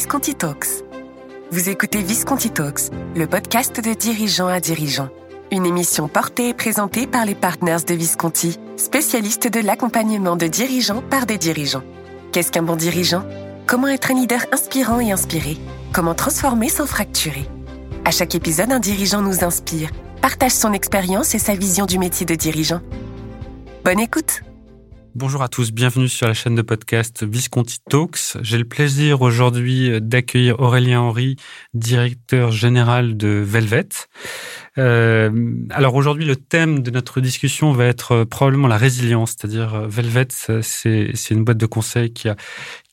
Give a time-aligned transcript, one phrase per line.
[0.00, 0.82] Visconti Talks.
[1.50, 5.10] Vous écoutez Visconti Talks, le podcast de dirigeants à dirigeants.
[5.52, 11.02] Une émission portée et présentée par les partners de Visconti, spécialistes de l'accompagnement de dirigeants
[11.02, 11.82] par des dirigeants.
[12.32, 13.26] Qu'est-ce qu'un bon dirigeant?
[13.66, 15.58] Comment être un leader inspirant et inspiré?
[15.92, 17.46] Comment transformer sans fracturer?
[18.06, 19.90] À chaque épisode, un dirigeant nous inspire,
[20.22, 22.80] partage son expérience et sa vision du métier de dirigeant.
[23.84, 24.40] Bonne écoute
[25.16, 28.36] Bonjour à tous, bienvenue sur la chaîne de podcast Visconti Talks.
[28.42, 31.34] J'ai le plaisir aujourd'hui d'accueillir Aurélien Henry,
[31.74, 33.88] directeur général de Velvet.
[34.78, 35.30] Euh,
[35.70, 40.28] alors aujourd'hui, le thème de notre discussion va être probablement la résilience, c'est-à-dire euh, Velvet,
[40.62, 42.36] c'est une boîte de conseil qui a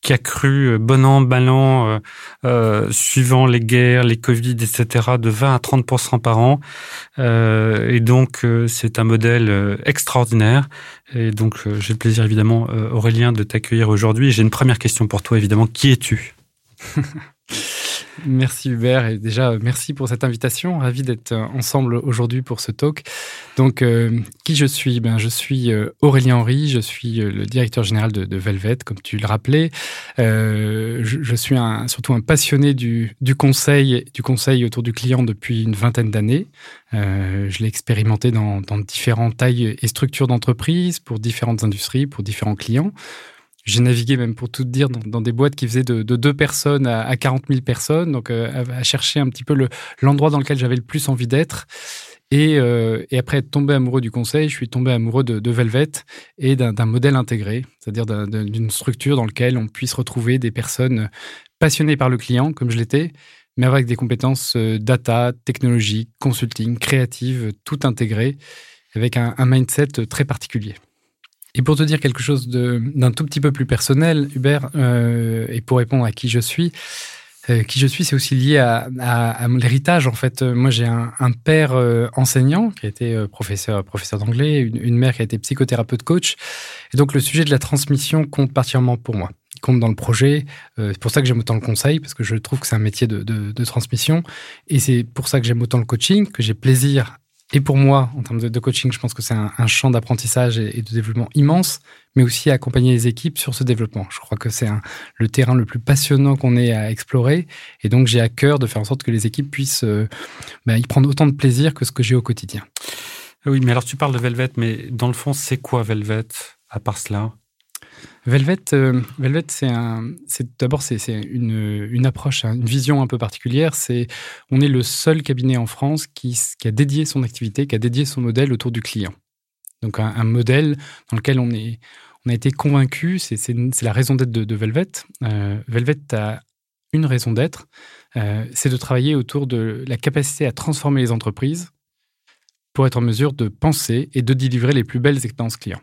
[0.02, 2.00] qui a cru euh, bon an, mal euh,
[2.46, 6.60] euh, suivant les guerres, les Covid, etc., de 20 à 30% par an.
[7.20, 10.70] Euh, et donc, euh, c'est un modèle extraordinaire.
[11.14, 14.32] Et donc, j'ai le plaisir, évidemment, Aurélien, de t'accueillir aujourd'hui.
[14.32, 15.68] J'ai une première question pour toi, évidemment.
[15.68, 16.36] Qui es-tu?
[18.26, 20.80] Merci Hubert et déjà merci pour cette invitation.
[20.80, 23.04] Ravi d'être ensemble aujourd'hui pour ce talk.
[23.58, 25.00] Donc, euh, qui je suis?
[25.00, 29.00] Ben, Je suis euh, Aurélien Henry, je suis euh, le directeur général de, Velvet, comme
[29.02, 29.72] tu le rappelais.
[30.20, 31.56] Euh, je, suis
[31.88, 36.48] surtout un passionné du, conseil, du conseil autour du client depuis une vingtaine d'années.
[36.94, 42.24] Euh, je l'ai expérimenté dans, dans différentes tailles et structures d'entreprise, pour différentes industries, pour
[42.24, 42.92] différents clients.
[43.68, 46.88] J'ai navigué même pour tout dire dans, des boîtes qui faisaient de, de deux personnes
[46.88, 49.54] à, à 40 000 personnes, donc euh, à, chercher un petit peu
[50.02, 51.68] l'endroit le, dans lequel j'avais le plus envie d'être.
[52.32, 55.92] Et, euh, et, après être tombé amoureux du conseil, je suis tombé amoureux de, Velvet
[56.38, 61.10] et d'un modèle intégré, c'est-à-dire d'une structure dans laquelle on puisse retrouver des personnes
[61.60, 63.12] passionnées par le client, comme je l'étais,
[63.58, 68.38] mais avec des compétences euh, data, technologie, consulting, créative, tout intégré,
[68.96, 70.74] avec un mindset très particulier.
[71.58, 75.62] Et pour te dire quelque chose d'un tout petit peu plus personnel, Hubert, euh, et
[75.62, 76.72] pour répondre à qui je suis,
[77.50, 80.06] euh, qui je suis, c'est aussi lié à, à, à l'héritage.
[80.06, 81.74] En fait, euh, moi, j'ai un, père
[82.16, 86.36] enseignant qui a été professeur, professeur d'anglais, une, mère qui a été psychothérapeute coach.
[86.94, 89.32] Et donc, le sujet de la transmission compte particulièrement pour moi.
[89.56, 90.46] Il compte dans le projet.
[90.78, 92.80] C'est pour ça que j'aime autant le conseil, parce que je trouve que c'est un
[92.80, 94.22] métier de, de transmission.
[94.68, 97.18] Et c'est pour ça que j'aime autant le coaching, que j'ai plaisir
[97.54, 100.80] et pour moi, en termes de, coaching, je pense que c'est un, champ d'apprentissage et,
[100.80, 101.80] et, de développement immense,
[102.16, 104.06] mais aussi accompagner les équipes sur ce développement.
[104.10, 104.68] Je crois que c'est
[105.16, 107.48] le terrain le plus passionnant qu'on ait à explorer.
[107.84, 110.10] Et donc, j'ai à cœur de faire en sorte que les équipes puissent euh,
[110.66, 112.64] bah, y prendre autant de plaisir que ce que j'ai au quotidien.
[113.46, 116.28] Oui, mais alors tu parles de Velvet, mais dans le fond, c'est quoi Velvet,
[116.70, 117.32] à part cela?
[118.26, 123.76] Velvet, euh, Velvet, c'est d'abord c'est, une, approche, hein, une vision un peu particulière.
[123.76, 124.08] C'est,
[124.52, 128.06] on est le seul cabinet en France qui, a dédié son activité, qui a dédié
[128.06, 129.14] son modèle autour du client.
[129.82, 130.76] Donc un, modèle
[131.10, 131.80] dans lequel on est,
[132.26, 133.20] on a été convaincu.
[133.20, 133.38] C'est,
[133.82, 134.88] la raison d'être de, de Velvet.
[135.24, 136.42] Euh, Velvet a
[136.94, 137.68] une raison d'être,
[138.16, 141.70] euh, c'est de travailler autour de la capacité à transformer les entreprises
[142.74, 145.82] pour être en mesure de penser et de délivrer les plus belles expériences clients.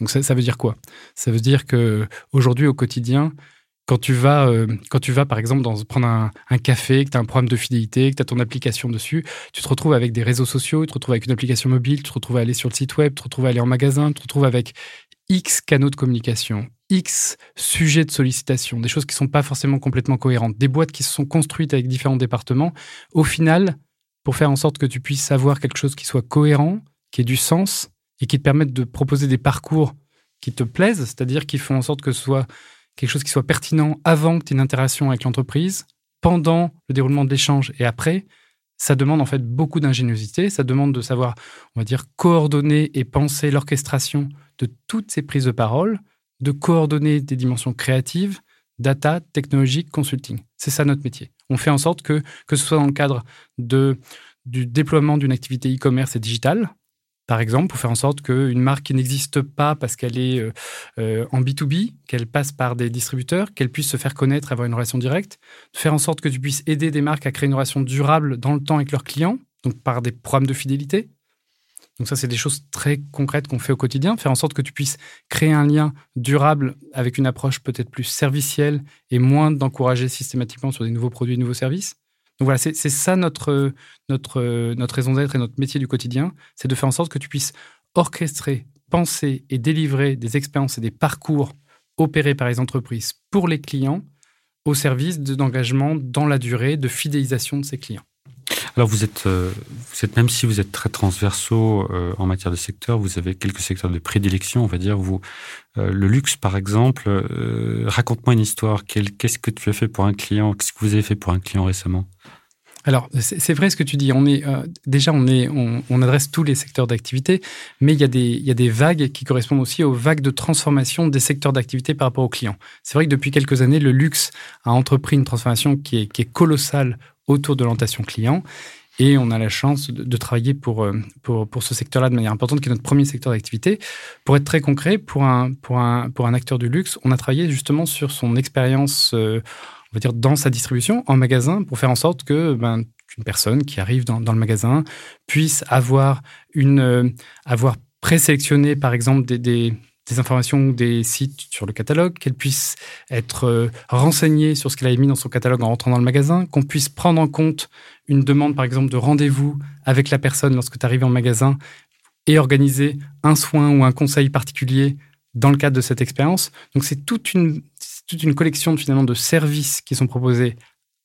[0.00, 0.76] Donc ça, veut dire quoi?
[1.14, 3.32] Ça veut dire que aujourd'hui au quotidien,
[3.86, 7.10] quand tu vas, euh, quand tu vas par exemple dans, prendre un, un café, que
[7.10, 9.92] tu as un programme de fidélité, que tu as ton application dessus, tu te retrouves
[9.92, 12.40] avec des réseaux sociaux, tu te retrouves avec une application mobile, tu te retrouves à
[12.40, 14.44] aller sur le site web, tu te retrouves à aller en magasin, tu te retrouves
[14.44, 14.74] avec
[15.28, 19.78] X canaux de communication, X sujets de sollicitation, des choses qui ne sont pas forcément
[19.78, 22.72] complètement cohérentes, des boîtes qui se sont construites avec différents départements.
[23.12, 23.76] Au final,
[24.24, 26.80] pour faire en sorte que tu puisses avoir quelque chose qui soit cohérent,
[27.10, 29.94] qui ait du sens, et qui te permettent de proposer des parcours
[30.40, 32.46] qui te plaisent, c'est-à-dire qui font en sorte que ce soit
[32.96, 35.86] quelque chose qui soit pertinent avant que tu aies une interaction avec l'entreprise,
[36.20, 38.26] pendant le déroulement de l'échange et après,
[38.76, 41.34] ça demande en fait beaucoup d'ingéniosité, ça demande de savoir,
[41.76, 46.00] on va dire, coordonner et penser l'orchestration de toutes ces prises de parole,
[46.40, 48.40] de coordonner des dimensions créatives,
[48.78, 50.40] data, technologique, consulting.
[50.56, 51.30] C'est ça notre métier.
[51.50, 53.22] On fait en sorte que, que ce soit dans le cadre
[53.58, 53.98] de,
[54.46, 56.70] du déploiement d'une activité e-commerce et digitale,
[57.30, 60.52] par exemple, pour faire en sorte qu'une marque qui n'existe pas parce qu'elle est euh,
[60.98, 64.74] euh, en B2B, qu'elle passe par des distributeurs, qu'elle puisse se faire connaître, avoir une
[64.74, 65.38] relation directe,
[65.72, 68.54] faire en sorte que tu puisses aider des marques à créer une relation durable dans
[68.54, 71.08] le temps avec leurs clients, donc par des programmes de fidélité.
[72.00, 74.62] Donc ça, c'est des choses très concrètes qu'on fait au quotidien, faire en sorte que
[74.62, 74.96] tu puisses
[75.28, 80.82] créer un lien durable avec une approche peut-être plus servicielle et moins d'encourager systématiquement sur
[80.82, 81.94] des nouveaux produits, nouveaux services.
[82.40, 83.72] Donc voilà, c'est ça notre,
[84.08, 87.18] notre, notre raison d'être et notre métier du quotidien, c'est de faire en sorte que
[87.18, 87.52] tu puisses
[87.94, 91.52] orchestrer, penser et délivrer des expériences et des parcours
[91.98, 94.02] opérés par les entreprises pour les clients
[94.64, 98.04] au service d'engagement dans la durée, de fidélisation de ces clients.
[98.76, 101.88] Alors vous êtes, vous êtes même si vous êtes très transversaux
[102.18, 104.96] en matière de secteur, vous avez quelques secteurs de prédilection, on va dire.
[104.96, 105.20] Vous,
[105.76, 107.10] le luxe par exemple.
[107.86, 108.84] Raconte-moi une histoire.
[108.84, 110.54] Qu'est-ce que tu as fait pour un client?
[110.54, 112.06] Qu'est-ce que vous avez fait pour un client récemment?
[112.84, 114.12] Alors, c'est vrai ce que tu dis.
[114.12, 117.42] On est, euh, déjà, on, est, on, adresse tous les secteurs d'activité,
[117.80, 120.22] mais il y, a des, il y a des vagues qui correspondent aussi aux vagues
[120.22, 122.56] de transformation des secteurs d'activité par rapport aux clients.
[122.82, 124.30] C'est vrai que depuis quelques années, le luxe
[124.64, 126.98] a entrepris une transformation qui est colossale
[127.30, 128.42] autour de l'orientation client.
[128.98, 130.92] Et on a la chance de, travailler pour, euh,
[131.22, 133.78] pour, pour ce secteur-là de manière importante, qui est notre premier secteur d'activité.
[134.24, 137.16] Pour être très concret, pour un, pour, un, pour un acteur du luxe, on a
[137.16, 139.12] travaillé justement sur son expérience.
[139.14, 139.40] Euh,
[139.92, 143.24] on va dire, dans sa distribution, en magasin, pour faire en sorte que ben, qu'une
[143.24, 144.84] personne qui arrive dans, le magasin
[145.26, 146.22] puisse avoir
[146.54, 147.08] une euh,
[147.44, 149.74] avoir présélectionné, par exemple, des, des,
[150.18, 152.76] informations ou des sites sur le catalogue, qu'elle puisse
[153.10, 156.04] être euh, renseignée sur ce qu'elle a mis dans son catalogue en rentrant dans le
[156.04, 157.70] magasin, qu'on puisse prendre en compte
[158.08, 161.58] une demande, par exemple, de rendez-vous avec la personne lorsque tu arrives en magasin
[162.26, 164.96] et organiser un soin ou un conseil particulier
[165.34, 166.50] dans le cadre de cette expérience.
[166.74, 167.62] Donc c'est toute une,
[168.08, 170.56] toute une collection finalement de services qui sont proposés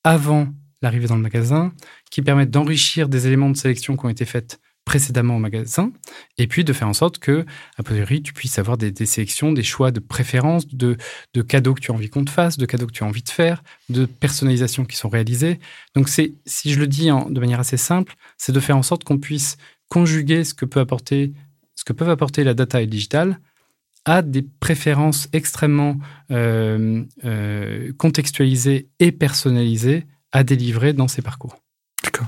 [0.04, 0.48] avant
[0.82, 1.74] l'arrivée dans le magasin,
[2.12, 5.92] qui permettent d'enrichir des éléments de sélection qui ont été faits précédemment au magasin,
[6.38, 7.46] et puis de faire en sorte que,
[7.78, 10.96] a priori, tu puisses avoir des, sélections, des choix de préférences, de,
[11.34, 13.24] de, cadeaux que tu as envie qu'on te fasse, de cadeaux que tu as envie
[13.24, 15.60] de faire, de personnalisations qui sont réalisées.
[15.96, 19.04] Donc, c'est, si je le dis de manière assez simple, c'est de faire en sorte
[19.04, 19.58] qu'on puisse
[19.90, 21.34] conjuguer ce que peut apporter,
[21.76, 23.40] ce que peuvent apporter la data et le digital
[24.06, 25.98] a des préférences extrêmement
[26.32, 31.58] euh, euh, contextualisées et personnalisées à délivrer dans ses parcours.
[32.04, 32.28] D'accord.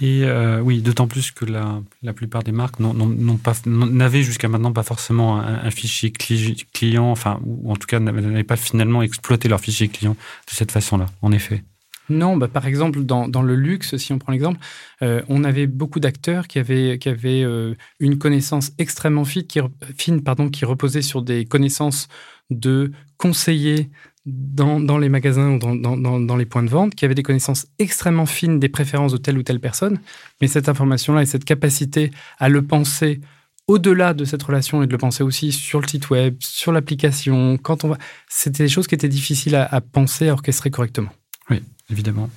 [0.00, 4.84] Et euh, oui, d'autant plus que la, la plupart des marques n'avaient jusqu'à maintenant pas
[4.84, 9.88] forcément un, fichier client, enfin, ou en tout cas n'avaient pas finalement exploité leur fichier
[9.88, 11.64] client de cette façon-là, en effet.
[12.10, 14.58] Non, bah, par exemple, dans, dans, le luxe, si on prend l'exemple,
[15.02, 19.60] euh, on avait beaucoup d'acteurs qui avaient, qui avaient euh, une connaissance extrêmement fine qui,
[19.96, 22.08] fine, qui reposait sur des connaissances
[22.50, 23.90] de conseillers
[24.28, 27.22] dans, dans les magasins ou dans, dans, dans, les points de vente, qui avaient des
[27.22, 30.00] connaissances extrêmement fines des préférences de telle ou telle personne.
[30.40, 33.20] Mais cette information-là et cette capacité à le penser
[33.66, 37.58] au-delà de cette relation et de le penser aussi sur le site web, sur l'application,
[37.58, 37.98] quand on va,
[38.28, 41.10] c'était des choses qui étaient difficiles à, penser, à orchestrer correctement.
[41.50, 42.30] Oui, évidemment.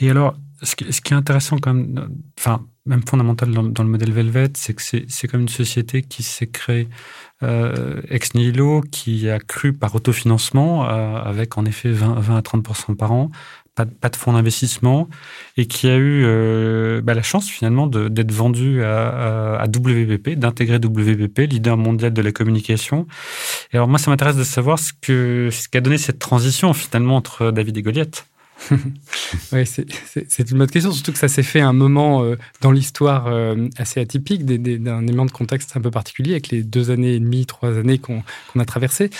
[0.00, 4.50] Et alors, ce qui, est intéressant quand même, enfin, même fondamental dans, le modèle Velvet,
[4.54, 6.88] c'est que c'est comme une société qui s'est créée
[7.42, 12.40] euh, ex nihilo, qui a cru par autofinancement, euh, avec en effet 20, 20 à
[12.40, 13.30] 30% par an,
[13.74, 15.08] pas, de fonds d'investissement,
[15.56, 20.76] et qui a eu euh, bah, la chance finalement d'être vendu à, à, WPP, d'intégrer
[20.76, 23.06] WPP, leader mondial de la communication.
[23.72, 24.92] Et alors moi, ça m'intéresse de savoir ce
[25.68, 28.26] qu'a donné cette transition finalement entre David et Goliath.
[29.52, 32.72] oui, c'est une bonne question, surtout que ça s'est fait à un moment euh, dans
[32.72, 37.14] l'histoire euh, assez atypique, d'un élément de contexte un peu particulier, avec les deux années
[37.14, 38.22] et demie, trois années qu'on
[38.58, 39.10] a traversées.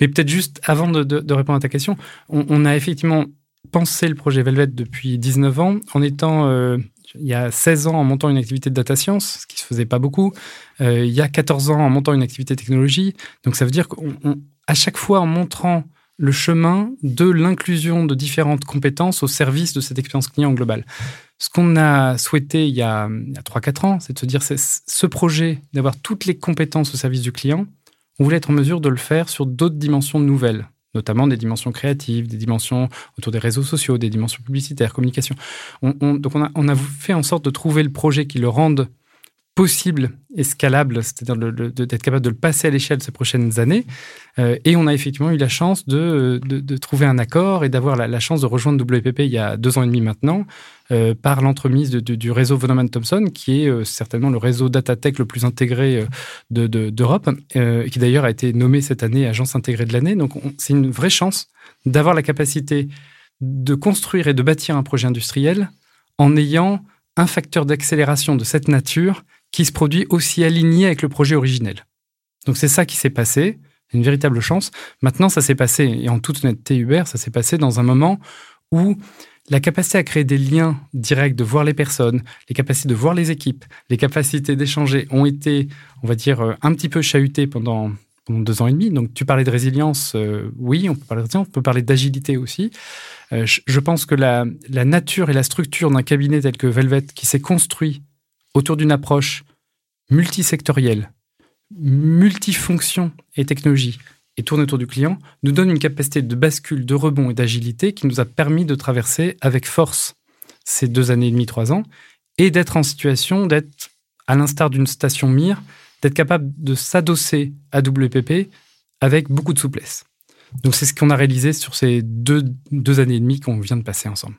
[0.00, 1.96] Mais peut-être juste avant de, répondre à ta question,
[2.28, 3.26] on, a effectivement
[3.72, 6.78] pensé le projet Velvet depuis 19 ans, en étant euh,
[7.14, 9.66] il y a 16 ans en montant une activité de data science, ce qui se
[9.66, 10.32] faisait pas beaucoup.
[10.78, 13.14] il y a 14 ans en montant une activité technologie.
[13.44, 15.84] Donc ça veut dire qu'à chaque fois en montrant
[16.20, 20.84] le chemin de l'inclusion de différentes compétences au service de cette expérience client globale.
[21.38, 25.06] Ce qu'on a souhaité il y a, 3-4 ans, c'est de se dire, c'est ce
[25.06, 27.66] projet d'avoir toutes les compétences au service du client,
[28.18, 31.72] on voulait être en mesure de le faire sur d'autres dimensions nouvelles, notamment des dimensions
[31.72, 35.36] créatives, des dimensions autour des réseaux sociaux, des dimensions publicitaires, communication.
[35.82, 38.88] donc on a, on a fait en sorte de trouver le projet qui le rende
[39.54, 43.84] possible et scalable, c'est-à-dire d'être capable de le passer à l'échelle ces prochaines années.
[44.38, 47.96] Euh, et on a effectivement eu la chance de, de, trouver un accord et d'avoir
[47.96, 50.46] la, chance de rejoindre WPP il y a deux ans et demi maintenant
[50.92, 55.18] euh, par l'entremise du réseau Von Thompson, qui est euh, certainement le réseau data tech
[55.18, 56.06] le plus intégré
[56.50, 60.14] d'Europe, qui d'ailleurs a été nommé cette année agence intégrée de l'année.
[60.14, 61.48] Donc c'est une vraie chance
[61.84, 62.88] d'avoir la capacité
[63.40, 65.70] de construire et de bâtir un projet industriel
[66.18, 66.84] en ayant
[67.16, 71.86] un facteur d'accélération de cette nature qui se produit aussi aligné avec le projet originel.
[72.46, 73.58] Donc c'est ça qui s'est passé,
[73.92, 74.70] une véritable chance.
[75.02, 78.20] Maintenant, ça s'est passé, et en toute honnêteté, Hubert, ça s'est passé dans un moment
[78.72, 78.96] où
[79.48, 83.14] la capacité à créer des liens directs, de voir les personnes, les capacités de voir
[83.14, 85.68] les équipes, les capacités d'échanger ont été,
[86.02, 87.90] on va dire, euh, un petit peu chahutées pendant,
[88.28, 88.90] deux ans et demi.
[88.90, 91.82] Donc tu parlais de résilience, euh, oui, on peut parler de résilience, on peut parler
[91.82, 92.70] d'agilité aussi.
[93.32, 94.44] Euh, je pense que la
[94.84, 98.02] nature et la structure d'un cabinet tel que Velvet, qui s'est construit
[98.54, 99.44] autour d'une approche
[100.10, 101.12] multisectorielle,
[101.78, 103.98] multifonction et technologie,
[104.36, 107.92] et tourne autour du client, nous donne une capacité de bascule, de rebond et d'agilité
[107.92, 110.14] qui nous a permis de traverser avec force
[110.64, 111.82] ces deux années et demie, trois ans,
[112.38, 113.90] et d'être en situation d'être,
[114.26, 115.62] à l'instar d'une station mire,
[116.00, 118.50] d'être capable de s'adosser à WPP
[119.00, 120.04] avec beaucoup de souplesse.
[120.62, 123.76] Donc c'est ce qu'on a réalisé sur ces deux, deux années et demie qu'on vient
[123.76, 124.36] de passer ensemble.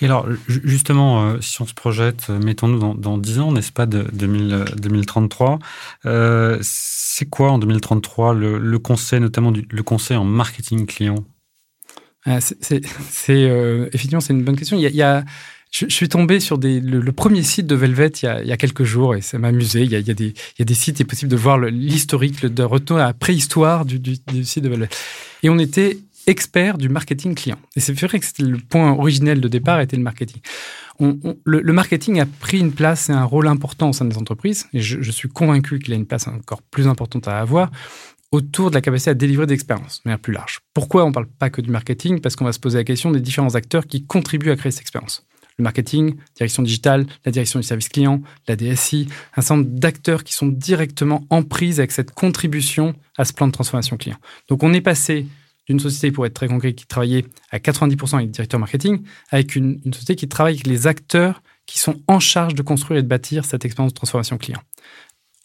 [0.00, 3.72] Et alors, justement, euh, si on se projette, euh, mettons-nous dans, dans 10 ans, n'est-ce
[3.72, 5.58] pas, de, 2033,
[6.06, 11.24] euh, c'est quoi en 2033 le, le conseil, notamment le conseil en marketing client?
[12.40, 12.82] C'est
[13.94, 14.76] effectivement, c'est une bonne question.
[14.76, 15.24] Il y a,
[15.70, 19.14] je, suis tombé sur des, le, premier site de Velvet il y a, quelques jours
[19.14, 19.82] et ça m'a amusé.
[19.82, 23.14] Il y, a, des, sites, il est possible de voir l'historique, de retour à la
[23.14, 24.90] préhistoire du, du, du site de Velvet.
[25.42, 27.58] Et on était expert du marketing client.
[27.74, 30.40] Et c'est vrai que le point originel de départ était le marketing.
[31.00, 34.80] Le, marketing a pris une place et un rôle important au sein des entreprises, et
[34.80, 37.70] je, suis convaincu qu'il a une place encore plus importante à avoir
[38.30, 40.60] autour de la capacité à délivrer d'expériences, de manière plus large.
[40.74, 42.20] Pourquoi on ne parle pas que du marketing?
[42.20, 44.82] Parce qu'on va se poser la question des différents acteurs qui contribuent à créer cette
[44.82, 45.26] expérience.
[45.56, 50.24] Le marketing, direction digitale, la direction du service client, la DSI, un certain nombre d'acteurs
[50.24, 54.18] qui sont directement en prise avec cette contribution à ce plan de transformation client.
[54.48, 55.26] Donc on est passé
[55.68, 59.54] d'une société, pour être très concret, qui travaillait à 90% avec le directeur marketing, avec
[59.54, 63.08] une, société qui travaille avec les acteurs qui sont en charge de construire et de
[63.08, 64.62] bâtir cette expérience de transformation client.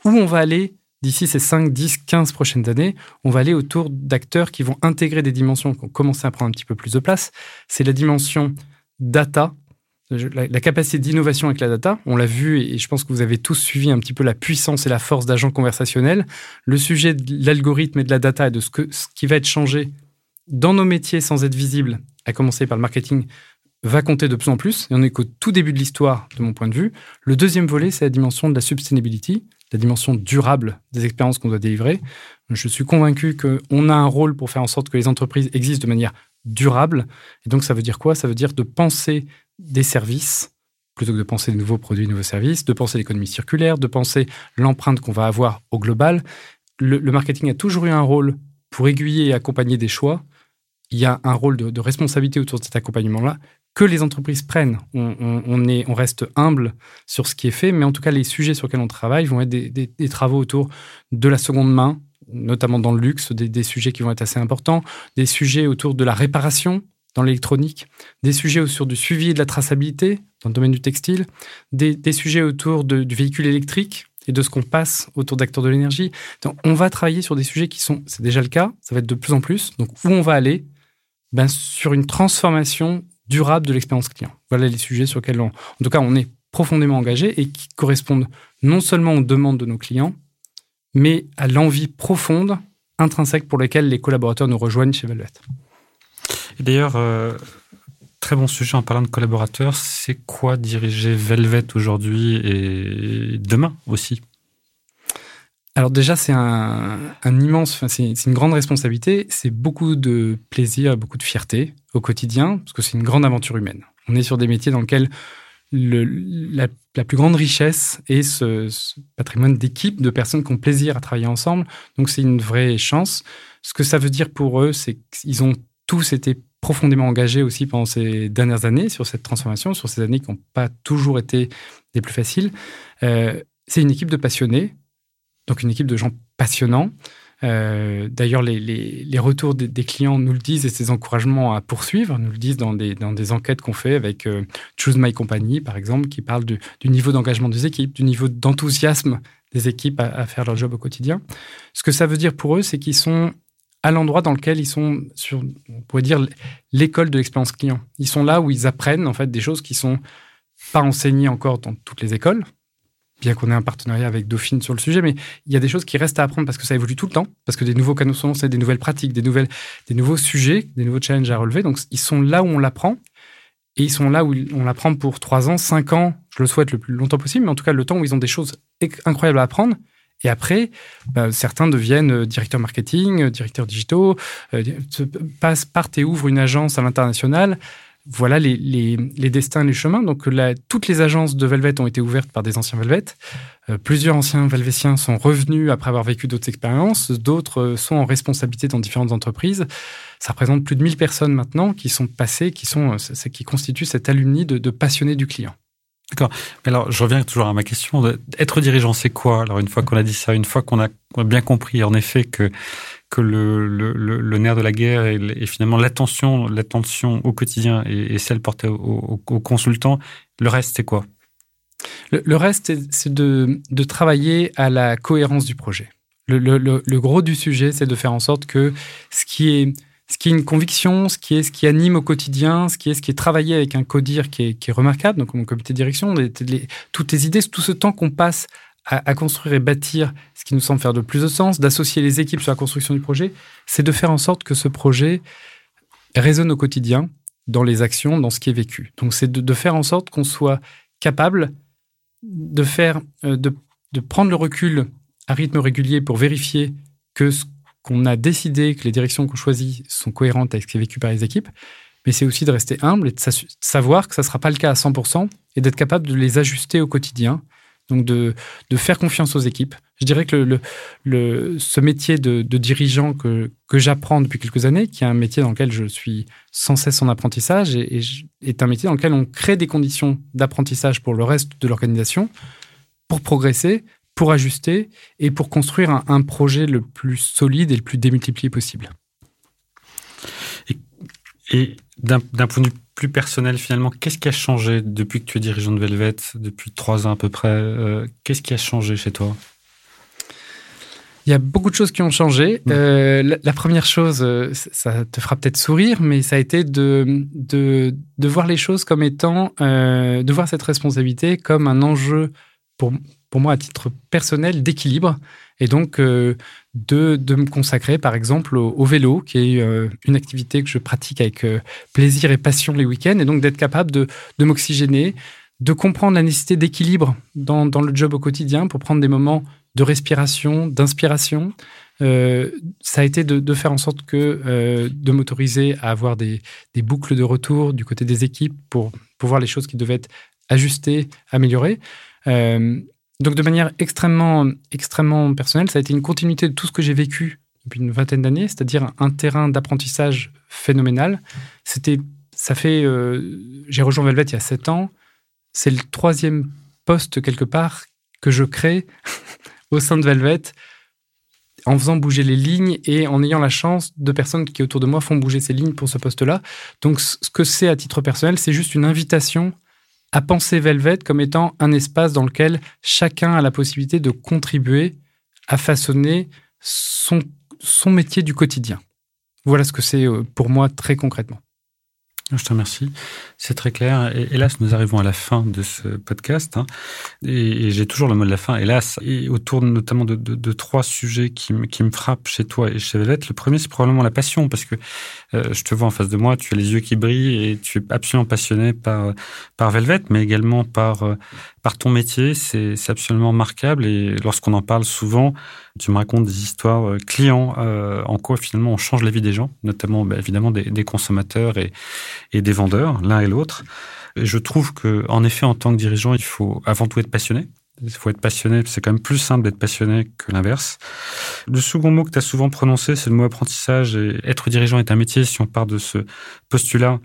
[0.05, 3.89] Où on va aller d'ici ces 5, 10, 15 prochaines années, on va aller autour
[3.89, 6.93] d'acteurs qui vont intégrer des dimensions qui ont commencé à prendre un petit peu plus
[6.93, 7.31] de place.
[7.67, 8.55] C'est la dimension
[8.99, 9.53] data,
[10.09, 11.99] la, capacité d'innovation avec la data.
[12.05, 14.33] On l'a vu et je pense que vous avez tous suivi un petit peu la
[14.33, 16.25] puissance et la force d'agents conversationnels.
[16.63, 19.35] Le sujet de l'algorithme et de la data et de ce, que, ce qui va
[19.35, 19.91] être changé
[20.47, 23.25] dans nos métiers sans être visible, à commencer par le marketing,
[23.83, 24.87] va compter de plus en plus.
[24.89, 26.93] Et on est qu'au tout début de l'histoire, de mon point de vue.
[27.21, 31.49] Le deuxième volet, c'est la dimension de la sustainability, la dimension durable des expériences qu'on
[31.49, 32.01] doit délivrer.
[32.49, 35.83] Je suis convaincu qu'on a un rôle pour faire en sorte que les entreprises existent
[35.83, 36.13] de manière
[36.45, 37.07] durable.
[37.45, 38.15] Et donc, ça veut dire quoi?
[38.15, 39.25] Ça veut dire de penser
[39.59, 40.51] des services
[40.95, 43.87] plutôt que de penser de nouveaux produits, de nouveaux services, de penser l'économie circulaire, de
[43.87, 46.23] penser l'empreinte qu'on va avoir au global.
[46.79, 48.37] Le, le marketing a toujours eu un rôle
[48.69, 50.23] pour aiguiller et accompagner des choix
[50.93, 53.37] il y a un rôle de, responsabilité autour de cet accompagnement-là
[53.73, 54.77] que les entreprises prennent.
[54.93, 56.75] On, est, on reste humble
[57.07, 59.25] sur ce qui est fait, mais en tout cas, les sujets sur lesquels on travaille
[59.25, 60.69] vont être des, travaux autour
[61.11, 61.99] de la seconde main,
[62.31, 64.83] notamment dans le luxe, des, sujets qui vont être assez importants,
[65.17, 66.83] des sujets autour de la réparation
[67.15, 67.87] dans l'électronique,
[68.21, 71.25] des sujets autour du suivi et de la traçabilité dans le domaine du textile,
[71.71, 76.11] des, sujets autour du véhicule électrique et de ce qu'on passe autour d'acteurs de l'énergie.
[76.63, 79.07] On va travailler sur des sujets qui sont, c'est déjà le cas, ça va être
[79.07, 79.71] de plus en plus.
[79.77, 80.65] Donc, où on va aller
[81.33, 84.31] ben, sur une transformation durable de l'expérience client.
[84.49, 87.67] Voilà les sujets sur lesquels, on, en tout cas, on est profondément engagé et qui
[87.75, 88.27] correspondent
[88.61, 90.13] non seulement aux demandes de nos clients,
[90.93, 92.57] mais à l'envie profonde,
[92.99, 95.25] intrinsèque pour laquelle les collaborateurs nous rejoignent chez Velvet.
[96.59, 97.33] Et d'ailleurs, euh,
[98.19, 104.21] très bon sujet en parlant de collaborateurs, c'est quoi diriger Velvet aujourd'hui et demain aussi?
[105.75, 111.23] Alors déjà, c'est un, immense, c'est une grande responsabilité, c'est beaucoup de plaisir, beaucoup de
[111.23, 113.83] fierté au quotidien, parce que c'est une grande aventure humaine.
[114.07, 115.09] On est sur des métiers dans lesquels
[115.71, 116.67] le, la,
[117.03, 118.69] plus grande richesse est ce,
[119.15, 121.65] patrimoine d'équipe, de personnes qui ont plaisir à travailler ensemble.
[121.97, 123.23] Donc c'est une vraie chance.
[123.63, 125.53] Ce que ça veut dire pour eux, c'est qu'ils ont
[125.87, 130.19] tous été profondément engagés aussi pendant ces dernières années sur cette transformation, sur ces années
[130.19, 131.49] qui n'ont pas toujours été
[131.95, 132.51] des plus faciles.
[133.01, 134.75] Euh, c'est une équipe de passionnés
[135.47, 136.89] donc une équipe de gens passionnants.
[137.43, 142.31] Euh, d'ailleurs, les, retours des, clients nous le disent et ces encouragements à poursuivre nous
[142.31, 144.45] le disent dans des, dans des enquêtes qu'on fait avec euh,
[144.77, 149.19] Choose My Company, par exemple, qui parle du, niveau d'engagement des équipes, du niveau d'enthousiasme
[149.51, 151.21] des équipes à, faire leur job au quotidien.
[151.73, 153.33] Ce que ça veut dire pour eux, c'est qu'ils sont
[153.83, 156.25] à l'endroit dans lequel ils sont sur, on pourrait dire,
[156.71, 157.81] l'école de l'expérience client.
[157.99, 159.99] Ils sont là où ils apprennent en fait des choses qui sont
[160.71, 162.45] pas enseignées encore dans toutes les écoles,
[163.23, 165.15] bien qu'on ait un partenariat avec Dauphine sur le sujet, mais
[165.45, 167.11] il y a des choses qui restent à apprendre parce que ça évolue tout le
[167.11, 169.47] temps, parce que des nouveaux canaux sont lancés, des nouvelles pratiques, des, nouvelles,
[169.87, 171.63] des nouveaux sujets, des nouveaux challenges à relever.
[171.63, 172.97] Donc, ils sont là où on l'apprend
[173.77, 176.71] et ils sont là où on l'apprend pour trois ans, cinq ans, je le souhaite
[176.71, 178.53] le plus longtemps possible, mais en tout cas, le temps où ils ont des choses
[179.05, 179.75] incroyables à apprendre.
[180.23, 180.71] Et après,
[181.11, 184.15] bah, certains deviennent euh, directeurs marketing, euh, directeurs digitaux,
[184.53, 184.63] euh,
[185.41, 187.57] passent, partent et ouvrent une agence à l'international
[188.05, 190.03] voilà les, les, les, destins, les chemins.
[190.03, 190.27] Donc,
[190.67, 193.05] toutes les agences de Velvet ont été ouvertes par des anciens Velvet.
[193.69, 197.11] Euh, plusieurs anciens Velvetiens sont revenus après avoir vécu d'autres expériences.
[197.11, 199.65] D'autres euh, sont en responsabilité dans différentes entreprises.
[200.19, 203.85] Ça représente plus de 1000 personnes maintenant qui sont passées, qui, sont, euh, qui constituent
[203.85, 205.55] cet alumni de, passionnés du client.
[206.11, 206.29] D'accord.
[206.65, 208.03] Alors, je reviens toujours à ma question.
[208.37, 209.43] Être dirigeant, c'est quoi?
[209.43, 210.89] Alors, une fois qu'on a dit ça, une fois qu'on a,
[211.23, 212.51] bien compris, en effet, que
[213.13, 218.67] que le, nerf de la guerre et, finalement l'attention, l'attention au quotidien et, celle portée
[218.67, 219.99] aux, consultants.
[220.39, 221.05] Le reste, c'est quoi?
[222.11, 225.89] Le, reste, c'est de, travailler à la cohérence du projet.
[226.27, 228.73] Le, gros du sujet, c'est de faire en sorte que
[229.11, 229.73] ce qui est
[230.09, 232.89] ce qui est une conviction, ce qui est ce qui anime au quotidien, ce qui
[232.89, 235.45] est ce qui est travaillé avec un codir qui est, qui est remarquable, donc mon
[235.45, 236.13] comité de direction,
[236.91, 238.47] toutes les idées, tout ce temps qu'on passe
[238.85, 242.19] à, construire et bâtir ce qui nous semble faire de plus de sens, d'associer les
[242.19, 243.33] équipes sur la construction du projet,
[243.65, 245.21] c'est de faire en sorte que ce projet
[246.15, 247.09] résonne au quotidien,
[247.47, 248.93] dans les actions, dans ce qui est vécu.
[248.97, 250.59] Donc c'est de, faire en sorte qu'on soit
[250.99, 251.53] capable
[252.21, 253.55] de faire, euh, de,
[253.91, 254.87] de, prendre le recul
[255.27, 256.73] à rythme régulier pour vérifier
[257.13, 257.45] que ce
[257.81, 260.99] qu'on a décidé, que les directions qu'on choisit sont cohérentes avec ce qui est vécu
[260.99, 261.49] par les équipes,
[262.05, 263.19] mais c'est aussi de rester humble et de
[263.59, 266.37] savoir que ça ne sera pas le cas à 100% et d'être capable de les
[266.37, 267.41] ajuster au quotidien
[267.93, 268.33] donc de,
[268.75, 269.75] faire confiance aux équipes.
[269.99, 270.59] Je dirais que
[271.05, 275.71] ce métier de, dirigeant que, j'apprends depuis quelques années, qui est un métier dans lequel
[275.71, 278.01] je suis sans cesse en apprentissage, et,
[278.41, 282.29] est un métier dans lequel on crée des conditions d'apprentissage pour le reste de l'organisation,
[283.07, 283.83] pour progresser,
[284.15, 288.49] pour ajuster et pour construire un, un, projet le plus solide et le plus démultiplié
[288.49, 288.89] possible.
[290.69, 290.77] Et,
[291.51, 295.37] et d'un point de vue plus personnel finalement, qu'est-ce qui a changé depuis que tu
[295.37, 298.95] es dirigeant de Velvet, depuis trois ans à peu près euh, Qu'est-ce qui a changé
[298.95, 299.35] chez toi?
[301.25, 302.61] Il y a beaucoup de choses qui ont changé.
[302.65, 302.71] Mmh.
[302.71, 307.25] Euh, la, première chose, euh, ça te fera peut-être sourire, mais ça a été de,
[307.33, 312.33] de, de voir les choses comme étant, de voir cette responsabilité comme un enjeu
[312.77, 312.91] pour,
[313.33, 315.17] pour moi à titre personnel d'équilibre
[315.59, 316.37] et donc de,
[316.75, 321.19] de, me consacrer par exemple au, vélo, qui est euh, une activité que je pratique
[321.19, 321.59] avec euh,
[321.93, 324.05] plaisir et passion les week-ends, et donc d'être capable de,
[324.37, 325.15] de m'oxygéner,
[325.61, 329.43] de comprendre la nécessité d'équilibre dans, dans, le job au quotidien pour prendre des moments
[329.73, 331.53] de respiration, d'inspiration.
[332.01, 336.43] Euh, ça a été de, de, faire en sorte que de m'autoriser à avoir des,
[336.75, 339.95] des, boucles de retour du côté des équipes pour, pour voir les choses qui devaient
[339.95, 340.09] être
[340.49, 341.79] ajustées, améliorées.
[343.19, 346.81] Donc de manière extrêmement, extrêmement personnelle, ça a été une continuité de tout ce que
[346.81, 351.21] j'ai vécu depuis une vingtaine d'années, c'est-à-dire un terrain d'apprentissage phénoménal.
[351.63, 351.99] C'était,
[352.35, 353.39] ça fait, euh,
[353.69, 354.89] j'ai rejoint Velvet il y a sept ans.
[355.53, 356.51] C'est le troisième
[356.85, 357.85] poste quelque part
[358.21, 358.85] que je crée
[359.71, 360.41] au sein de Velvet
[361.65, 364.85] en faisant bouger les lignes et en ayant la chance de personnes qui autour de
[364.85, 366.41] moi font bouger ces lignes pour ce poste-là.
[366.81, 369.53] Donc ce que c'est à titre personnel, c'est juste une invitation
[370.13, 374.95] à penser Velvet comme étant un espace dans lequel chacun a la possibilité de contribuer
[375.47, 377.19] à façonner son,
[377.59, 378.79] son métier du quotidien.
[379.43, 381.39] Voilà ce que c'est euh, pour moi très concrètement.
[382.31, 382.89] Je te remercie.
[383.37, 384.15] C'est très clair.
[384.15, 386.55] Et hélas, nous arrivons à la fin de ce podcast.
[386.55, 386.65] Hein.
[387.21, 388.97] Et, j'ai toujours le mot de la fin, hélas.
[389.01, 393.19] Et autour notamment de, trois sujets qui, me frappent chez toi et chez Velvet.
[393.27, 394.75] Le premier, c'est probablement la passion, parce que
[395.33, 397.57] euh, je te vois en face de moi, tu as les yeux qui brillent et
[397.57, 399.13] tu es absolument passionné par,
[399.57, 401.15] par Velvet, mais également par, euh,
[401.63, 402.35] par ton métier.
[402.35, 403.85] C'est absolument remarquable.
[403.85, 405.33] Et lorsqu'on en parle souvent,
[405.79, 409.21] tu me racontes des histoires euh, clients euh, en quoi finalement on change la vie
[409.21, 411.73] des gens, notamment bah, évidemment des, des, consommateurs et,
[412.31, 413.63] et des vendeurs, l'un et l'autre.
[414.15, 417.49] Je trouve que, en effet, en tant que dirigeant, il faut avant tout être passionné.
[417.81, 420.77] Il faut être passionné, c'est quand même plus simple d'être passionné que l'inverse.
[421.47, 423.95] Le second mot que tu as souvent prononcé, c'est le mot apprentissage.
[423.95, 426.05] Et être dirigeant est un métier, si on part de ce
[426.49, 426.99] postulat,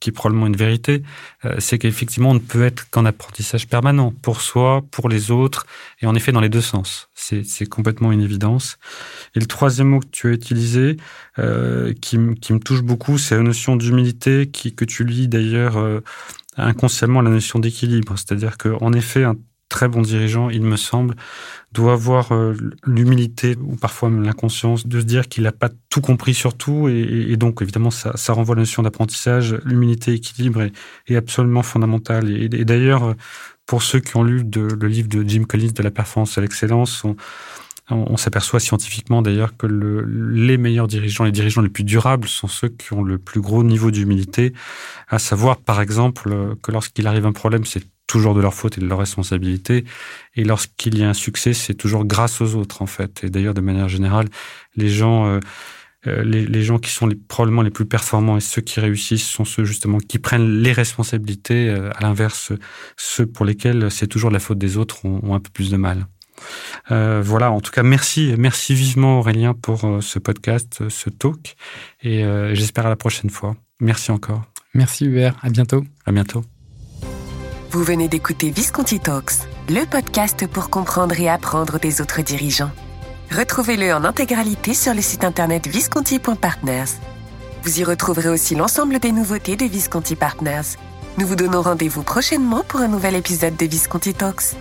[0.00, 1.02] qui est probablement une vérité,
[1.44, 5.66] euh, c'est qu'effectivement, on ne peut être qu'en apprentissage permanent, pour soi, pour les autres,
[6.00, 7.08] et en effet dans les deux sens.
[7.14, 8.76] C'est complètement une évidence.
[9.34, 10.98] Et le troisième mot que tu as utilisé,
[11.38, 15.78] euh, qui, qui, me touche beaucoup, c'est la notion d'humilité, qui que tu lis d'ailleurs
[15.78, 16.00] euh,
[16.58, 18.14] inconsciemment à la notion d'équilibre.
[18.18, 19.24] C'est-à-dire qu'en effet,
[19.68, 21.16] très bon dirigeant, il me semble,
[21.72, 26.00] doit avoir euh, l'humilité ou parfois même l'inconscience de se dire qu'il n'a pas tout
[26.00, 26.88] compris sur tout.
[26.88, 29.56] Et, donc, évidemment, ça, renvoie à la notion d'apprentissage.
[29.64, 30.72] L'humilité, équilibre est,
[31.08, 32.30] est, absolument fondamentale.
[32.30, 33.14] Et, d'ailleurs,
[33.66, 37.04] pour ceux qui ont lu le livre de Jim Collins de la performance à l'excellence,
[37.90, 42.48] on, s'aperçoit scientifiquement d'ailleurs que le, les meilleurs dirigeants, les dirigeants les plus durables sont
[42.48, 44.54] ceux qui ont le plus gros niveau d'humilité,
[45.08, 48.80] à savoir par exemple que lorsqu'il arrive un problème, c'est toujours de leur faute et
[48.80, 49.84] de leur responsabilité.
[50.34, 53.24] Et lorsqu'il y a un succès, c'est toujours grâce aux autres, en fait.
[53.24, 54.28] Et d'ailleurs, de manière générale,
[54.76, 55.40] les gens, euh,
[56.06, 59.26] euh, les, les, gens qui sont les, probablement les plus performants et ceux qui réussissent
[59.26, 61.68] sont ceux justement qui prennent les responsabilités.
[61.68, 62.52] Euh, à l'inverse,
[62.96, 65.76] ceux pour lesquels c'est toujours la faute des autres ont, ont un peu plus de
[65.76, 66.06] mal.
[66.90, 71.54] Euh, voilà, en tout cas, merci, merci vivement Aurélien pour ce podcast, ce talk,
[72.02, 73.56] et j'espère à la prochaine fois.
[73.80, 74.42] Merci encore.
[74.74, 75.84] Merci Hubert, à bientôt.
[76.04, 76.44] À bientôt.
[77.74, 82.70] Vous venez d'écouter Visconti Talks, le podcast pour comprendre et apprendre des autres dirigeants.
[83.32, 87.00] Retrouvez-le en intégralité sur le site internet visconti.partners.
[87.64, 90.78] Vous y retrouverez aussi l'ensemble des nouveautés de Visconti Partners.
[91.18, 94.54] Nous vous donnons rendez-vous prochainement pour un nouvel épisode de Visconti Talks.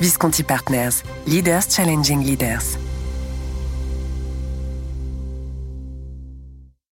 [0.00, 2.78] Visconti Partners, Leaders Challenging Leaders.